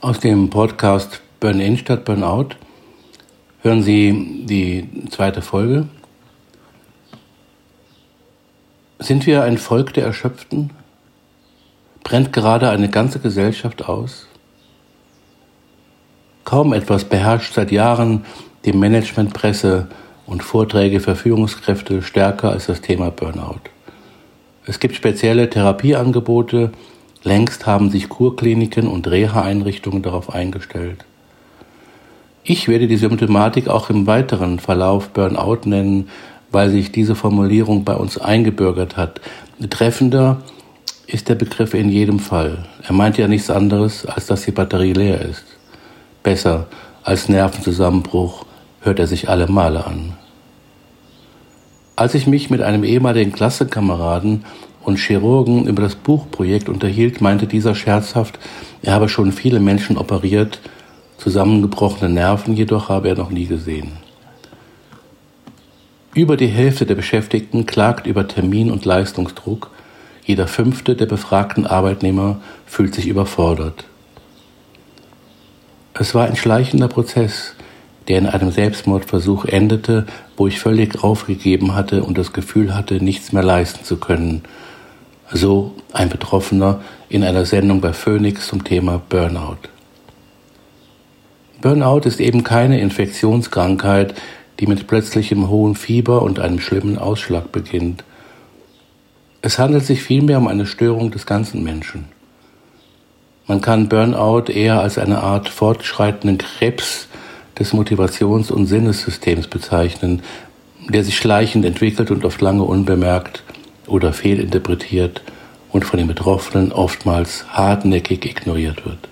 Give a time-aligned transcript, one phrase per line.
[0.00, 2.50] Aus dem Podcast Burn-In statt Burnout
[3.62, 5.88] hören Sie die zweite Folge.
[9.00, 10.70] Sind wir ein Volk der Erschöpften?
[12.04, 14.28] Brennt gerade eine ganze Gesellschaft aus?
[16.44, 18.24] Kaum etwas beherrscht seit Jahren
[18.64, 19.88] die Managementpresse
[20.26, 23.62] und Vorträge für Führungskräfte stärker als das Thema Burnout.
[24.64, 26.70] Es gibt spezielle Therapieangebote,
[27.24, 31.04] Längst haben sich Kurkliniken und Reha-Einrichtungen darauf eingestellt.
[32.44, 36.08] Ich werde die Symptomatik auch im weiteren Verlauf Burnout nennen,
[36.50, 39.20] weil sich diese Formulierung bei uns eingebürgert hat.
[39.68, 40.38] Treffender
[41.06, 42.66] ist der Begriff in jedem Fall.
[42.86, 45.44] Er meint ja nichts anderes, als dass die Batterie leer ist.
[46.22, 46.66] Besser
[47.02, 48.44] als Nervenzusammenbruch
[48.80, 50.12] hört er sich alle Male an.
[51.96, 54.44] Als ich mich mit einem ehemaligen Klassenkameraden
[54.82, 58.38] und Chirurgen über das Buchprojekt unterhielt, meinte dieser scherzhaft,
[58.82, 60.60] er habe schon viele Menschen operiert,
[61.18, 63.92] zusammengebrochene Nerven jedoch habe er noch nie gesehen.
[66.14, 69.70] Über die Hälfte der Beschäftigten klagt über Termin- und Leistungsdruck,
[70.24, 73.84] jeder fünfte der befragten Arbeitnehmer fühlt sich überfordert.
[75.94, 77.54] Es war ein schleichender Prozess,
[78.08, 80.06] der in einem Selbstmordversuch endete,
[80.36, 84.42] wo ich völlig aufgegeben hatte und das Gefühl hatte, nichts mehr leisten zu können
[85.32, 89.68] so ein Betroffener in einer Sendung bei Phoenix zum Thema Burnout.
[91.60, 94.14] Burnout ist eben keine Infektionskrankheit,
[94.60, 98.04] die mit plötzlichem hohen Fieber und einem schlimmen Ausschlag beginnt.
[99.42, 102.06] Es handelt sich vielmehr um eine Störung des ganzen Menschen.
[103.46, 107.08] Man kann Burnout eher als eine Art fortschreitenden Krebs
[107.58, 110.22] des Motivations- und Sinnessystems bezeichnen,
[110.88, 113.42] der sich schleichend entwickelt und oft lange unbemerkt
[113.86, 115.22] oder fehlinterpretiert
[115.70, 119.08] und von den Betroffenen oftmals hartnäckig ignoriert wird.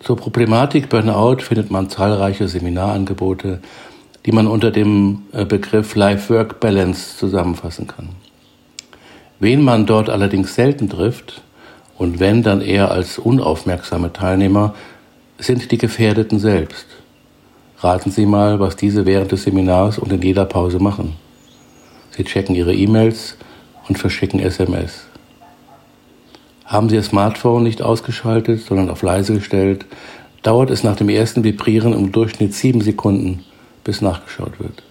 [0.00, 3.60] Zur Problematik Burnout findet man zahlreiche Seminarangebote,
[4.26, 8.10] die man unter dem äh, Begriff Life-Work-Balance zusammenfassen kann.
[9.40, 11.42] Wen man dort allerdings selten trifft,
[11.96, 14.74] und wenn dann eher als unaufmerksame Teilnehmer,
[15.38, 16.86] sind die Gefährdeten selbst.
[17.78, 21.16] Raten Sie mal, was diese während des Seminars und in jeder Pause machen.
[22.10, 23.36] Sie checken Ihre E-Mails
[23.88, 25.06] und verschicken SMS.
[26.64, 29.84] Haben Sie Ihr Smartphone nicht ausgeschaltet, sondern auf leise gestellt,
[30.42, 33.44] dauert es nach dem ersten Vibrieren im Durchschnitt sieben Sekunden,
[33.82, 34.82] bis nachgeschaut wird.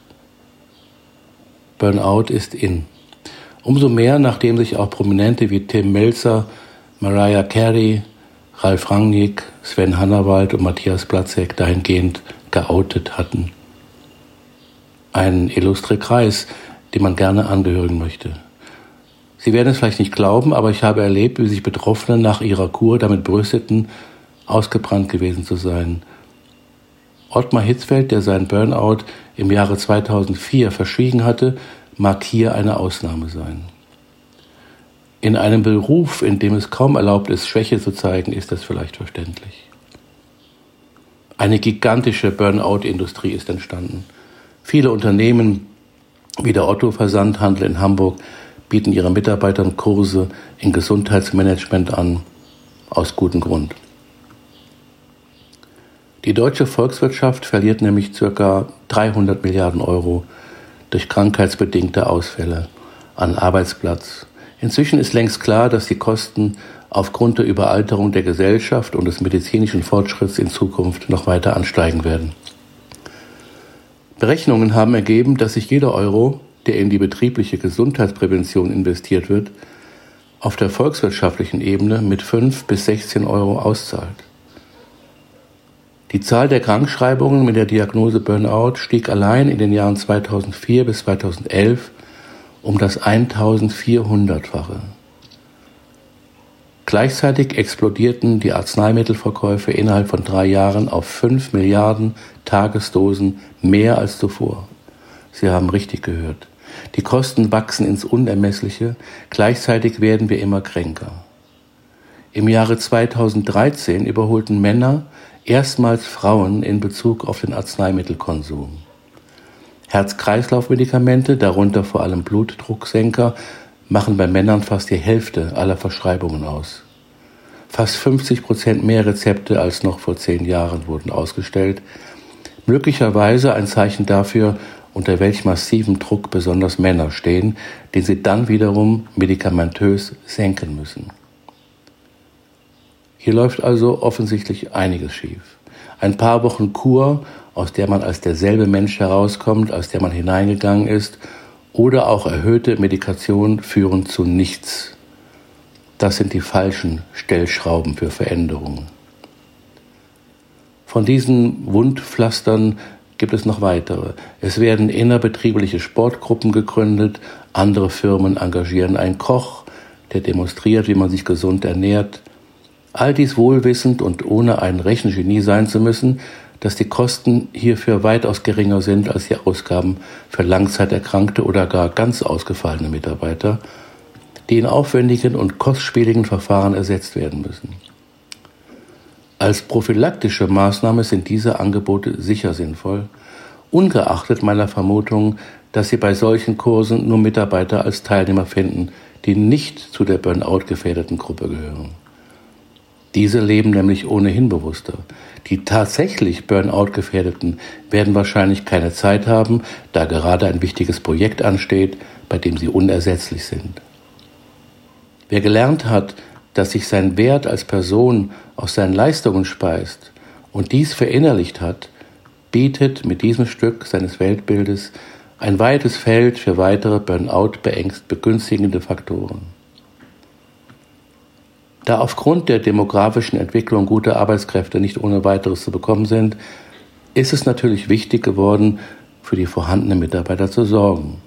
[1.78, 2.86] Burnout ist in.
[3.64, 6.46] Umso mehr, nachdem sich auch Prominente wie Tim Melzer,
[7.00, 8.04] Mariah Carey,
[8.63, 13.51] Ralf Rangnick, Sven Hannawald und Matthias Platzek dahingehend geoutet hatten.
[15.12, 16.47] Ein illustre Kreis,
[16.94, 18.38] dem man gerne angehören möchte.
[19.38, 22.69] Sie werden es vielleicht nicht glauben, aber ich habe erlebt, wie sich Betroffene nach ihrer
[22.69, 23.90] Kur damit brüsteten,
[24.46, 26.01] ausgebrannt gewesen zu sein.
[27.30, 29.00] Ottmar Hitzfeld, der seinen Burnout
[29.35, 31.57] im Jahre 2004 verschwiegen hatte,
[31.97, 33.66] mag hier eine Ausnahme sein.
[35.23, 38.97] In einem Beruf, in dem es kaum erlaubt ist, Schwäche zu zeigen, ist das vielleicht
[38.97, 39.69] verständlich.
[41.38, 44.03] Eine gigantische Burnout-Industrie ist entstanden.
[44.63, 45.67] Viele Unternehmen
[46.41, 48.17] wie der Otto-Versandhandel in Hamburg
[48.67, 52.19] bieten ihren Mitarbeitern Kurse in Gesundheitsmanagement an,
[52.89, 53.73] aus gutem Grund.
[56.25, 58.67] Die deutsche Volkswirtschaft verliert nämlich ca.
[58.89, 60.25] 300 Milliarden Euro
[60.89, 62.67] durch krankheitsbedingte Ausfälle
[63.16, 64.25] an Arbeitsplatz.
[64.63, 66.56] Inzwischen ist längst klar, dass die Kosten
[66.90, 72.31] aufgrund der Überalterung der Gesellschaft und des medizinischen Fortschritts in Zukunft noch weiter ansteigen werden.
[74.19, 79.51] Berechnungen haben ergeben, dass sich jeder Euro, der in die betriebliche Gesundheitsprävention investiert wird,
[80.40, 84.24] auf der volkswirtschaftlichen Ebene mit 5 bis 16 Euro auszahlt.
[86.13, 91.00] Die Zahl der Krankschreibungen mit der Diagnose Burnout stieg allein in den Jahren 2004 bis
[91.00, 91.91] 2011
[92.63, 94.79] um das 1400-fache.
[96.85, 102.15] Gleichzeitig explodierten die Arzneimittelverkäufe innerhalb von drei Jahren auf fünf Milliarden
[102.45, 104.68] Tagesdosen mehr als zuvor.
[105.31, 106.48] Sie haben richtig gehört.
[106.95, 108.95] Die Kosten wachsen ins Unermessliche,
[109.30, 111.24] gleichzeitig werden wir immer kränker.
[112.31, 115.06] Im Jahre 2013 überholten Männer
[115.45, 118.82] erstmals Frauen in Bezug auf den Arzneimittelkonsum.
[119.94, 123.36] Herz-Kreislauf-Medikamente, darunter vor allem Blutdrucksenker,
[123.90, 126.81] machen bei Männern fast die Hälfte aller Verschreibungen aus.
[127.69, 131.84] Fast 50 Prozent mehr Rezepte als noch vor zehn Jahren wurden ausgestellt.
[132.66, 134.57] Möglicherweise ein Zeichen dafür,
[134.95, 137.56] unter welch massivem Druck besonders Männer stehen,
[137.94, 141.12] den sie dann wiederum medikamentös senken müssen.
[143.19, 145.57] Hier läuft also offensichtlich einiges schief.
[146.00, 147.24] Ein paar Wochen Kur,
[147.55, 151.19] aus der man als derselbe Mensch herauskommt, aus der man hineingegangen ist,
[151.71, 154.95] oder auch erhöhte Medikation führen zu nichts.
[155.97, 158.88] Das sind die falschen Stellschrauben für Veränderungen.
[160.85, 162.77] Von diesen Wundpflastern
[163.17, 164.13] gibt es noch weitere.
[164.41, 167.19] Es werden innerbetriebliche Sportgruppen gegründet,
[167.53, 169.63] andere Firmen engagieren einen Koch,
[170.11, 172.21] der demonstriert, wie man sich gesund ernährt.
[172.91, 176.19] All dies wohlwissend und ohne ein Rechengenie sein zu müssen,
[176.63, 179.98] dass die Kosten hierfür weitaus geringer sind als die Ausgaben
[180.30, 183.60] für langzeiterkrankte oder gar ganz ausgefallene Mitarbeiter,
[184.50, 187.75] die in aufwendigen und kostspieligen Verfahren ersetzt werden müssen.
[189.39, 193.10] Als prophylaktische Maßnahme sind diese Angebote sicher sinnvoll,
[193.69, 195.39] ungeachtet meiner Vermutung,
[195.74, 198.94] dass Sie bei solchen Kursen nur Mitarbeiter als Teilnehmer finden,
[199.25, 202.02] die nicht zu der Burnout-gefährdeten Gruppe gehören.
[203.15, 204.98] Diese leben nämlich ohnehin bewusster.
[205.48, 207.60] Die tatsächlich Burnout-Gefährdeten
[207.92, 209.62] werden wahrscheinlich keine Zeit haben,
[209.92, 211.98] da gerade ein wichtiges Projekt ansteht,
[212.30, 213.81] bei dem sie unersetzlich sind.
[215.30, 216.15] Wer gelernt hat,
[216.54, 220.12] dass sich sein Wert als Person aus seinen Leistungen speist
[220.51, 221.89] und dies verinnerlicht hat,
[222.51, 224.92] bietet mit diesem Stück seines Weltbildes
[225.39, 229.42] ein weites Feld für weitere Burnout beängst begünstigende Faktoren.
[231.85, 236.38] Da aufgrund der demografischen Entwicklung gute Arbeitskräfte nicht ohne weiteres zu bekommen sind,
[237.13, 238.80] ist es natürlich wichtig geworden,
[239.21, 241.18] für die vorhandenen Mitarbeiter zu sorgen.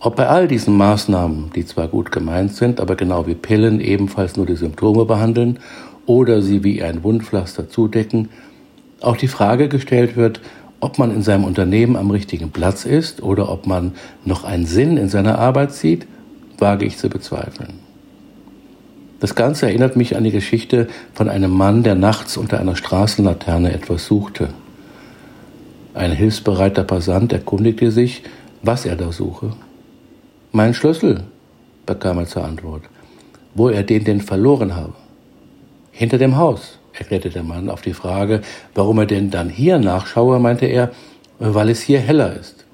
[0.00, 4.36] Ob bei all diesen Maßnahmen, die zwar gut gemeint sind, aber genau wie Pillen ebenfalls
[4.36, 5.60] nur die Symptome behandeln
[6.06, 8.28] oder sie wie ein Wundpflaster zudecken,
[9.00, 10.40] auch die Frage gestellt wird,
[10.80, 13.92] ob man in seinem Unternehmen am richtigen Platz ist oder ob man
[14.24, 16.08] noch einen Sinn in seiner Arbeit sieht,
[16.58, 17.81] wage ich zu bezweifeln.
[19.22, 23.72] Das Ganze erinnert mich an die Geschichte von einem Mann, der nachts unter einer Straßenlaterne
[23.72, 24.48] etwas suchte.
[25.94, 28.24] Ein hilfsbereiter Passant erkundigte sich,
[28.64, 29.52] was er da suche.
[30.50, 31.22] Mein Schlüssel,
[31.86, 32.82] bekam er zur Antwort.
[33.54, 34.94] Wo er den denn verloren habe?
[35.92, 38.40] Hinter dem Haus, erklärte der Mann auf die Frage,
[38.74, 40.90] warum er denn dann hier nachschaue, meinte er,
[41.38, 42.64] weil es hier heller ist.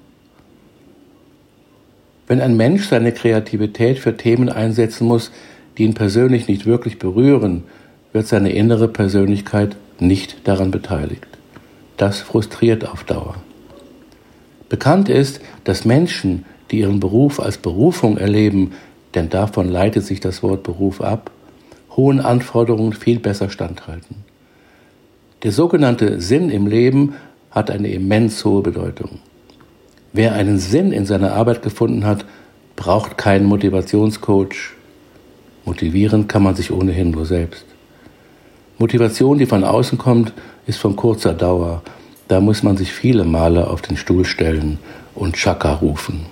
[2.26, 5.30] Wenn ein Mensch seine Kreativität für Themen einsetzen muss,
[5.78, 7.62] die ihn persönlich nicht wirklich berühren,
[8.12, 11.26] wird seine innere Persönlichkeit nicht daran beteiligt.
[11.96, 13.36] Das frustriert auf Dauer.
[14.68, 18.72] Bekannt ist, dass Menschen, die ihren Beruf als Berufung erleben,
[19.14, 21.30] denn davon leitet sich das Wort Beruf ab,
[21.96, 24.16] hohen Anforderungen viel besser standhalten.
[25.42, 27.14] Der sogenannte Sinn im Leben
[27.50, 29.20] hat eine immens hohe Bedeutung.
[30.12, 32.24] Wer einen Sinn in seiner Arbeit gefunden hat,
[32.76, 34.77] braucht keinen Motivationscoach.
[35.68, 37.66] Motivieren kann man sich ohnehin nur selbst.
[38.78, 40.32] Motivation, die von außen kommt,
[40.66, 41.82] ist von kurzer Dauer.
[42.26, 44.78] Da muss man sich viele Male auf den Stuhl stellen
[45.14, 46.24] und Chaka rufen.